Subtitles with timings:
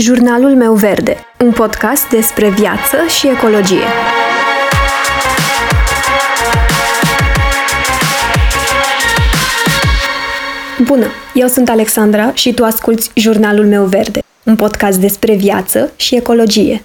[0.00, 3.84] Jurnalul meu verde, un podcast despre viață și ecologie.
[10.84, 16.16] Bună, eu sunt Alexandra și tu asculți Jurnalul meu verde, un podcast despre viață și
[16.16, 16.84] ecologie.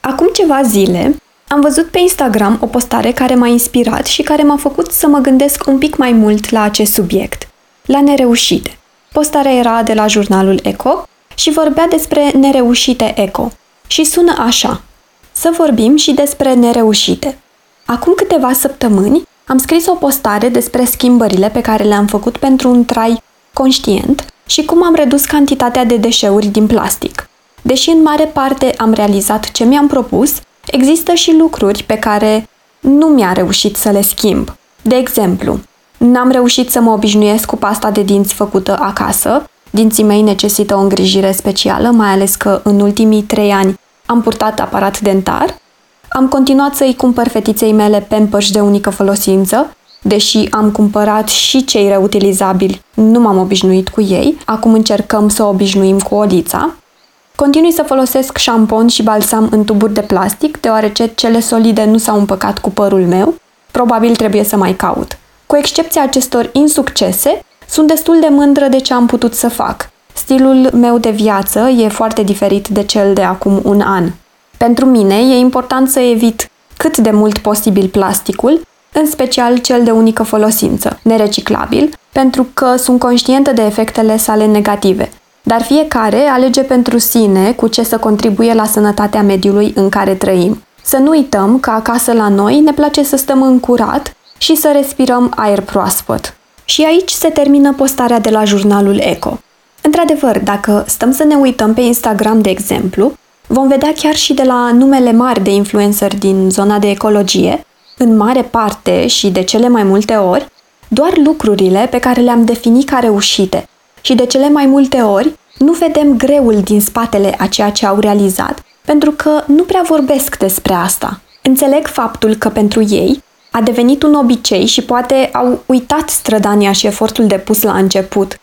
[0.00, 1.16] Acum ceva zile
[1.48, 5.18] am văzut pe Instagram o postare care m-a inspirat și care m-a făcut să mă
[5.18, 7.48] gândesc un pic mai mult la acest subiect,
[7.82, 8.76] la nereușite.
[9.12, 11.06] Postarea era de la jurnalul Eco
[11.42, 13.52] și vorbea despre nereușite eco.
[13.86, 14.82] Și sună așa.
[15.32, 17.38] Să vorbim și despre nereușite.
[17.84, 22.84] Acum câteva săptămâni am scris o postare despre schimbările pe care le-am făcut pentru un
[22.84, 27.28] trai conștient și cum am redus cantitatea de deșeuri din plastic.
[27.62, 30.34] Deși în mare parte am realizat ce mi-am propus,
[30.66, 32.48] există și lucruri pe care
[32.80, 34.56] nu mi-a reușit să le schimb.
[34.82, 35.60] De exemplu,
[35.96, 40.78] n-am reușit să mă obișnuiesc cu pasta de dinți făcută acasă Dinții mei necesită o
[40.80, 45.54] îngrijire specială, mai ales că în ultimii trei ani am purtat aparat dentar.
[46.08, 51.88] Am continuat să-i cumpăr fetiței mele pampers de unică folosință, deși am cumpărat și cei
[51.88, 56.74] reutilizabili, nu m-am obișnuit cu ei, acum încercăm să o obișnuim cu olița.
[57.34, 62.18] Continui să folosesc șampon și balsam în tuburi de plastic, deoarece cele solide nu s-au
[62.18, 63.34] împăcat cu părul meu,
[63.70, 65.18] probabil trebuie să mai caut.
[65.46, 69.90] Cu excepția acestor insuccese, sunt destul de mândră de ce am putut să fac.
[70.12, 74.10] Stilul meu de viață e foarte diferit de cel de acum un an.
[74.56, 78.60] Pentru mine e important să evit cât de mult posibil plasticul,
[78.92, 85.10] în special cel de unică folosință, nereciclabil, pentru că sunt conștientă de efectele sale negative.
[85.42, 90.62] Dar fiecare alege pentru sine cu ce să contribuie la sănătatea mediului în care trăim.
[90.82, 94.70] Să nu uităm că acasă la noi ne place să stăm în curat și să
[94.74, 96.36] respirăm aer proaspăt.
[96.64, 99.40] Și aici se termină postarea de la jurnalul Eco.
[99.82, 103.12] Într-adevăr, dacă stăm să ne uităm pe Instagram, de exemplu,
[103.46, 107.66] vom vedea chiar și de la numele mari de influenceri din zona de ecologie,
[107.98, 110.46] în mare parte și de cele mai multe ori,
[110.88, 113.68] doar lucrurile pe care le-am definit ca reușite.
[114.00, 117.98] Și de cele mai multe ori nu vedem greul din spatele a ceea ce au
[117.98, 121.20] realizat, pentru că nu prea vorbesc despre asta.
[121.42, 123.22] Înțeleg faptul că pentru ei
[123.54, 128.40] a devenit un obicei și poate au uitat strădania și efortul depus la început.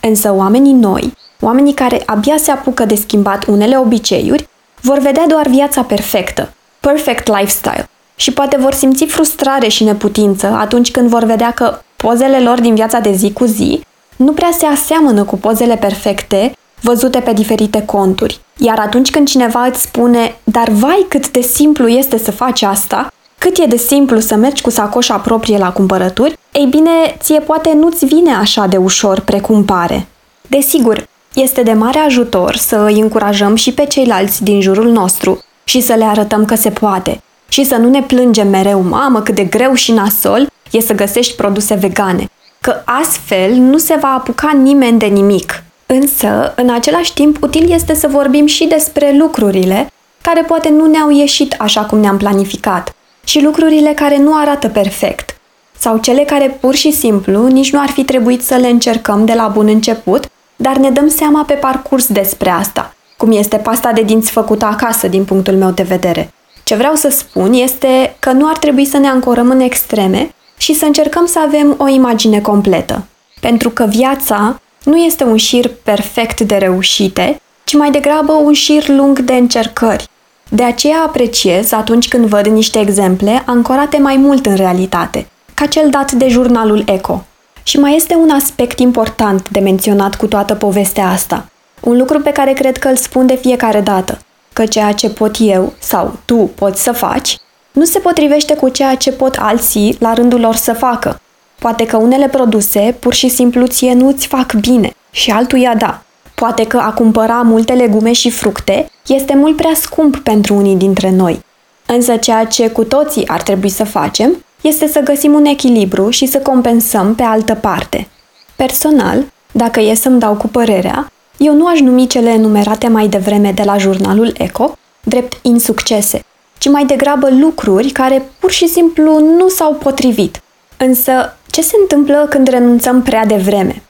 [0.00, 4.48] Însă oamenii noi, oamenii care abia se apucă de schimbat unele obiceiuri,
[4.80, 10.90] vor vedea doar viața perfectă, perfect lifestyle, și poate vor simți frustrare și neputință atunci
[10.90, 13.84] când vor vedea că pozele lor din viața de zi cu zi
[14.16, 18.40] nu prea se aseamănă cu pozele perfecte văzute pe diferite conturi.
[18.56, 23.12] Iar atunci când cineva îți spune, dar vai cât de simplu este să faci asta,
[23.42, 27.72] cât e de simplu să mergi cu sacoșa proprie la cumpărături, ei bine, ție poate
[27.72, 30.06] nu-ți vine așa de ușor precum pare.
[30.48, 35.80] Desigur, este de mare ajutor să îi încurajăm și pe ceilalți din jurul nostru și
[35.80, 39.44] să le arătăm că se poate și să nu ne plângem mereu, mamă, cât de
[39.44, 42.30] greu și nasol e să găsești produse vegane,
[42.60, 45.62] că astfel nu se va apuca nimeni de nimic.
[45.86, 51.10] Însă, în același timp, util este să vorbim și despre lucrurile care poate nu ne-au
[51.10, 55.36] ieșit așa cum ne-am planificat și lucrurile care nu arată perfect,
[55.78, 59.32] sau cele care pur și simplu nici nu ar fi trebuit să le încercăm de
[59.32, 60.24] la bun început,
[60.56, 65.08] dar ne dăm seama pe parcurs despre asta, cum este pasta de dinți făcută acasă
[65.08, 66.32] din punctul meu de vedere.
[66.64, 70.74] Ce vreau să spun este că nu ar trebui să ne ancorăm în extreme și
[70.74, 73.04] să încercăm să avem o imagine completă.
[73.40, 78.88] Pentru că viața nu este un șir perfect de reușite, ci mai degrabă un șir
[78.88, 80.08] lung de încercări,
[80.54, 85.90] de aceea apreciez atunci când văd niște exemple ancorate mai mult în realitate, ca cel
[85.90, 87.24] dat de jurnalul Eco.
[87.62, 91.48] Și mai este un aspect important de menționat cu toată povestea asta.
[91.80, 94.18] Un lucru pe care cred că îl spun de fiecare dată,
[94.52, 97.36] că ceea ce pot eu sau tu poți să faci,
[97.72, 101.20] nu se potrivește cu ceea ce pot alții la rândul lor să facă.
[101.58, 106.02] Poate că unele produse pur și simplu ție nu-ți fac bine și altuia da.
[106.42, 111.10] Poate că a cumpăra multe legume și fructe este mult prea scump pentru unii dintre
[111.10, 111.44] noi.
[111.86, 116.26] Însă ceea ce cu toții ar trebui să facem este să găsim un echilibru și
[116.26, 118.08] să compensăm pe altă parte.
[118.56, 123.52] Personal, dacă e să-mi dau cu părerea, eu nu aș numi cele enumerate mai devreme
[123.52, 126.24] de la jurnalul Eco drept insuccese,
[126.58, 130.42] ci mai degrabă lucruri care pur și simplu nu s-au potrivit.
[130.76, 133.82] Însă, ce se întâmplă când renunțăm prea devreme?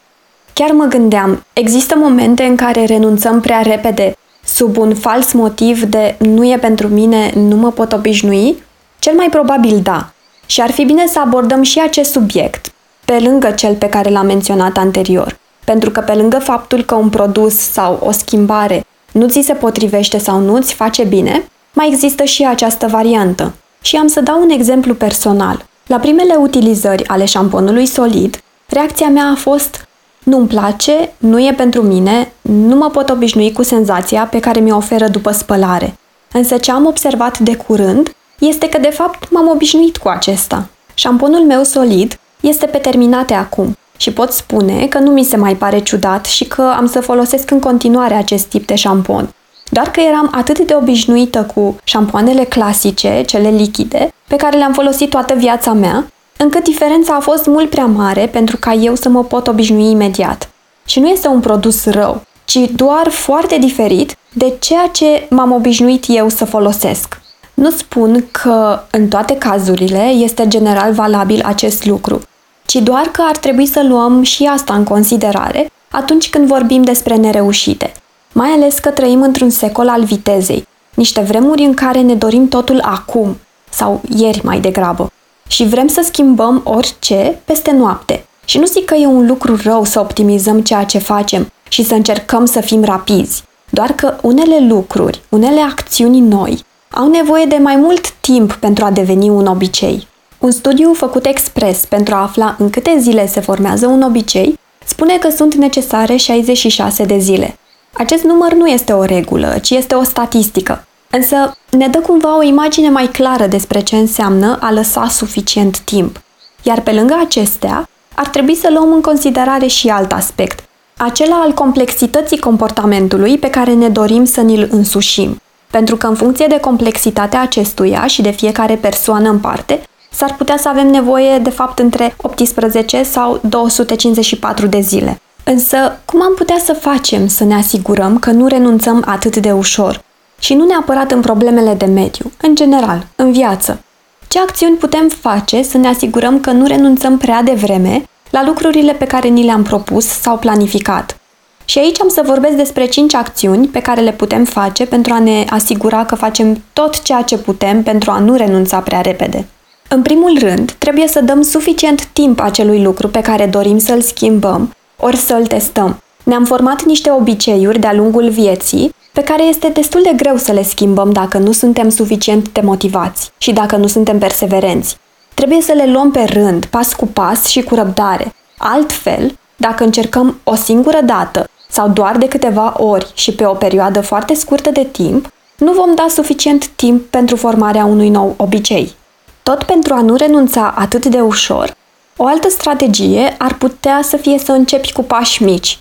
[0.52, 6.16] Chiar mă gândeam, există momente în care renunțăm prea repede sub un fals motiv de
[6.18, 8.62] nu e pentru mine, nu mă pot obișnui?
[8.98, 10.12] Cel mai probabil da.
[10.46, 12.72] Și ar fi bine să abordăm și acest subiect,
[13.04, 15.38] pe lângă cel pe care l-am menționat anterior.
[15.64, 20.18] Pentru că pe lângă faptul că un produs sau o schimbare nu ți se potrivește
[20.18, 23.52] sau nu ți face bine, mai există și această variantă.
[23.82, 25.66] Și am să dau un exemplu personal.
[25.86, 29.88] La primele utilizări ale șamponului solid, reacția mea a fost
[30.22, 34.76] nu-mi place, nu e pentru mine, nu mă pot obișnui cu senzația pe care mi-o
[34.76, 35.96] oferă după spălare.
[36.32, 40.68] Însă ce am observat de curând este că de fapt m-am obișnuit cu acesta.
[40.94, 45.54] Șamponul meu solid este pe terminate acum și pot spune că nu mi se mai
[45.54, 49.34] pare ciudat și că am să folosesc în continuare acest tip de șampon.
[49.70, 55.10] Doar că eram atât de obișnuită cu șampoanele clasice, cele lichide, pe care le-am folosit
[55.10, 56.06] toată viața mea,
[56.42, 60.48] încât diferența a fost mult prea mare pentru ca eu să mă pot obișnui imediat.
[60.84, 66.04] Și nu este un produs rău, ci doar foarte diferit de ceea ce m-am obișnuit
[66.08, 67.20] eu să folosesc.
[67.54, 72.20] Nu spun că în toate cazurile este general valabil acest lucru,
[72.66, 77.16] ci doar că ar trebui să luăm și asta în considerare atunci când vorbim despre
[77.16, 77.92] nereușite.
[78.32, 82.80] Mai ales că trăim într-un secol al vitezei, niște vremuri în care ne dorim totul
[82.80, 83.36] acum,
[83.70, 85.12] sau ieri mai degrabă,
[85.52, 88.24] și vrem să schimbăm orice peste noapte.
[88.44, 91.94] Și nu zic că e un lucru rău să optimizăm ceea ce facem și să
[91.94, 97.76] încercăm să fim rapizi, doar că unele lucruri, unele acțiuni noi, au nevoie de mai
[97.76, 100.08] mult timp pentru a deveni un obicei.
[100.38, 105.16] Un studiu făcut expres pentru a afla în câte zile se formează un obicei spune
[105.18, 107.58] că sunt necesare 66 de zile.
[107.92, 112.42] Acest număr nu este o regulă, ci este o statistică, însă ne dă cumva o
[112.42, 116.20] imagine mai clară despre ce înseamnă a lăsa suficient timp.
[116.62, 120.64] Iar pe lângă acestea, ar trebui să luăm în considerare și alt aspect,
[120.96, 125.40] acela al complexității comportamentului pe care ne dorim să ni-l însușim.
[125.70, 130.56] Pentru că în funcție de complexitatea acestuia și de fiecare persoană în parte, s-ar putea
[130.56, 135.20] să avem nevoie de fapt între 18 sau 254 de zile.
[135.44, 140.02] Însă, cum am putea să facem să ne asigurăm că nu renunțăm atât de ușor?
[140.42, 143.82] Și nu neapărat în problemele de mediu, în general, în viață.
[144.28, 149.04] Ce acțiuni putem face să ne asigurăm că nu renunțăm prea devreme la lucrurile pe
[149.04, 151.16] care ni le-am propus sau planificat?
[151.64, 155.18] Și aici am să vorbesc despre 5 acțiuni pe care le putem face pentru a
[155.18, 159.46] ne asigura că facem tot ceea ce putem pentru a nu renunța prea repede.
[159.88, 164.74] În primul rând, trebuie să dăm suficient timp acelui lucru pe care dorim să-l schimbăm,
[164.96, 166.02] ori să-l testăm.
[166.22, 170.62] Ne-am format niște obiceiuri de-a lungul vieții pe care este destul de greu să le
[170.62, 174.96] schimbăm dacă nu suntem suficient de motivați și dacă nu suntem perseverenți.
[175.34, 178.34] Trebuie să le luăm pe rând, pas cu pas și cu răbdare.
[178.56, 184.00] Altfel, dacă încercăm o singură dată sau doar de câteva ori și pe o perioadă
[184.00, 188.94] foarte scurtă de timp, nu vom da suficient timp pentru formarea unui nou obicei.
[189.42, 191.74] Tot pentru a nu renunța atât de ușor,
[192.16, 195.78] o altă strategie ar putea să fie să începi cu pași mici.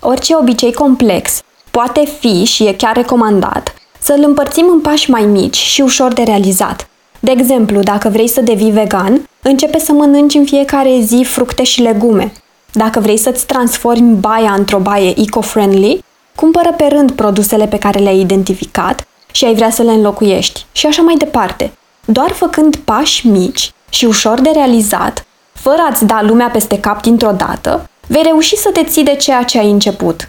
[0.00, 1.40] Orice obicei complex
[1.70, 6.12] poate fi și e chiar recomandat să îl împărțim în pași mai mici și ușor
[6.12, 6.88] de realizat.
[7.20, 11.80] De exemplu, dacă vrei să devii vegan, începe să mănânci în fiecare zi fructe și
[11.80, 12.32] legume.
[12.72, 18.20] Dacă vrei să-ți transformi baia într-o baie eco-friendly, cumpără pe rând produsele pe care le-ai
[18.20, 21.72] identificat și ai vrea să le înlocuiești și așa mai departe.
[22.04, 27.32] Doar făcând pași mici și ușor de realizat, fără a-ți da lumea peste cap dintr-o
[27.32, 30.28] dată, vei reuși să te ții de ceea ce ai început.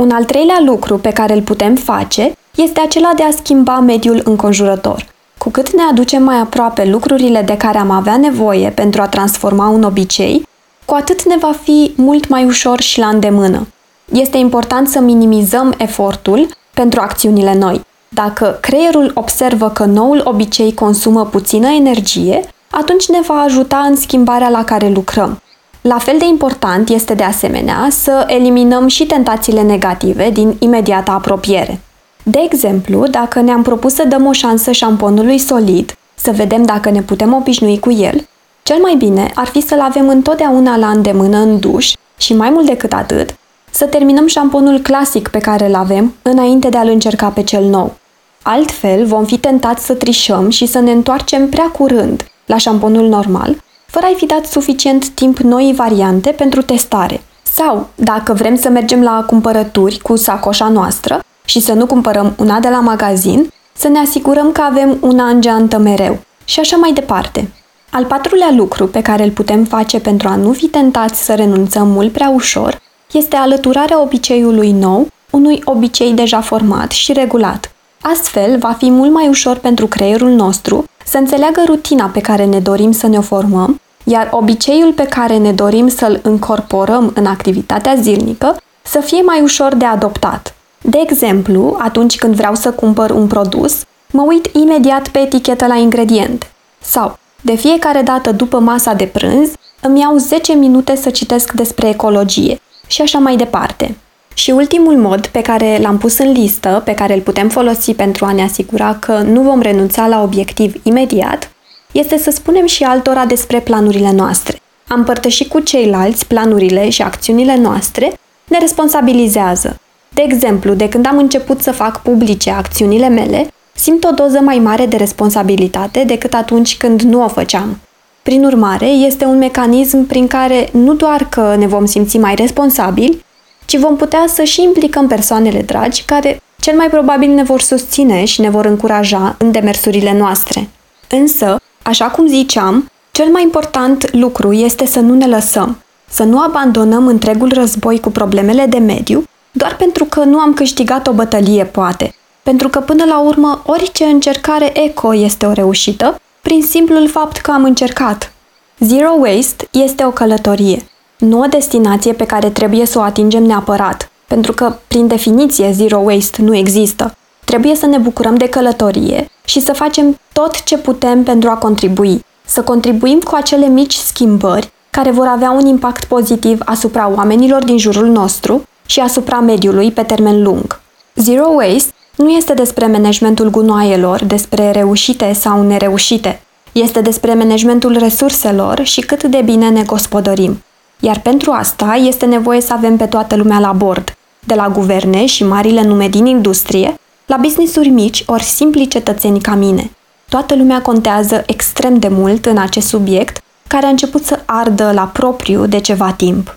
[0.00, 4.20] Un al treilea lucru pe care îl putem face este acela de a schimba mediul
[4.24, 5.06] înconjurător.
[5.38, 9.68] Cu cât ne aducem mai aproape lucrurile de care am avea nevoie pentru a transforma
[9.68, 10.48] un obicei,
[10.84, 13.66] cu atât ne va fi mult mai ușor și la îndemână.
[14.12, 17.80] Este important să minimizăm efortul pentru acțiunile noi.
[18.08, 22.40] Dacă creierul observă că noul obicei consumă puțină energie,
[22.70, 25.40] atunci ne va ajuta în schimbarea la care lucrăm.
[25.80, 31.80] La fel de important este de asemenea să eliminăm și tentațiile negative din imediata apropiere.
[32.22, 37.02] De exemplu, dacă ne-am propus să dăm o șansă șamponului solid, să vedem dacă ne
[37.02, 38.28] putem obișnui cu el,
[38.62, 42.66] cel mai bine ar fi să-l avem întotdeauna la îndemână în duș și mai mult
[42.66, 43.34] decât atât,
[43.70, 47.94] să terminăm șamponul clasic pe care îl avem înainte de a-l încerca pe cel nou.
[48.42, 53.56] Altfel, vom fi tentați să trișăm și să ne întoarcem prea curând la șamponul normal,
[53.90, 57.22] fără a-i fi dat suficient timp noi variante pentru testare.
[57.42, 62.60] Sau, dacă vrem să mergem la cumpărături cu sacoșa noastră și să nu cumpărăm una
[62.60, 66.18] de la magazin, să ne asigurăm că avem una în geantă mereu.
[66.44, 67.52] Și așa mai departe.
[67.90, 71.88] Al patrulea lucru pe care îl putem face pentru a nu fi tentați să renunțăm
[71.88, 72.80] mult prea ușor
[73.12, 77.72] este alăturarea obiceiului nou unui obicei deja format și regulat.
[78.00, 82.60] Astfel, va fi mult mai ușor pentru creierul nostru să înțeleagă rutina pe care ne
[82.60, 87.94] dorim să ne o formăm, iar obiceiul pe care ne dorim să-l încorporăm în activitatea
[87.94, 90.54] zilnică să fie mai ușor de adoptat.
[90.82, 95.76] De exemplu, atunci când vreau să cumpăr un produs, mă uit imediat pe etichetă la
[95.76, 96.50] ingrediente.
[96.80, 101.88] Sau, de fiecare dată după masa de prânz, îmi iau 10 minute să citesc despre
[101.88, 103.96] ecologie și așa mai departe.
[104.34, 108.24] Și ultimul mod pe care l-am pus în listă, pe care îl putem folosi pentru
[108.24, 111.50] a ne asigura că nu vom renunța la obiectiv imediat,
[111.92, 114.60] este să spunem și altora despre planurile noastre.
[114.88, 118.12] Am părtășit cu ceilalți planurile și acțiunile noastre
[118.48, 119.80] ne responsabilizează.
[120.08, 124.58] De exemplu, de când am început să fac publice acțiunile mele, simt o doză mai
[124.58, 127.78] mare de responsabilitate decât atunci când nu o făceam.
[128.22, 133.24] Prin urmare, este un mecanism prin care nu doar că ne vom simți mai responsabili,
[133.70, 138.24] ci vom putea să și implicăm persoanele dragi care cel mai probabil ne vor susține
[138.24, 140.68] și ne vor încuraja în demersurile noastre.
[141.08, 146.40] Însă, așa cum ziceam, cel mai important lucru este să nu ne lăsăm, să nu
[146.40, 151.64] abandonăm întregul război cu problemele de mediu, doar pentru că nu am câștigat o bătălie,
[151.64, 152.14] poate.
[152.42, 157.50] Pentru că, până la urmă, orice încercare eco este o reușită, prin simplul fapt că
[157.50, 158.32] am încercat.
[158.78, 160.82] Zero Waste este o călătorie,
[161.20, 165.98] nu o destinație pe care trebuie să o atingem neapărat, pentru că, prin definiție, Zero
[165.98, 167.14] Waste nu există.
[167.44, 172.24] Trebuie să ne bucurăm de călătorie și să facem tot ce putem pentru a contribui,
[172.46, 177.78] să contribuim cu acele mici schimbări care vor avea un impact pozitiv asupra oamenilor din
[177.78, 180.80] jurul nostru și asupra mediului pe termen lung.
[181.14, 186.42] Zero Waste nu este despre managementul gunoaielor, despre reușite sau nereușite.
[186.72, 190.62] Este despre managementul resurselor și cât de bine ne gospodărim.
[191.00, 195.26] Iar pentru asta este nevoie să avem pe toată lumea la bord, de la guverne
[195.26, 196.94] și marile nume din industrie,
[197.26, 199.90] la business-uri mici ori simpli cetățeni ca mine.
[200.28, 205.04] Toată lumea contează extrem de mult în acest subiect, care a început să ardă la
[205.04, 206.56] propriu de ceva timp.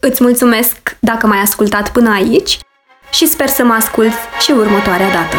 [0.00, 2.58] Îți mulțumesc dacă m-ai ascultat până aici
[3.10, 5.36] și sper să mă asculți și următoarea dată.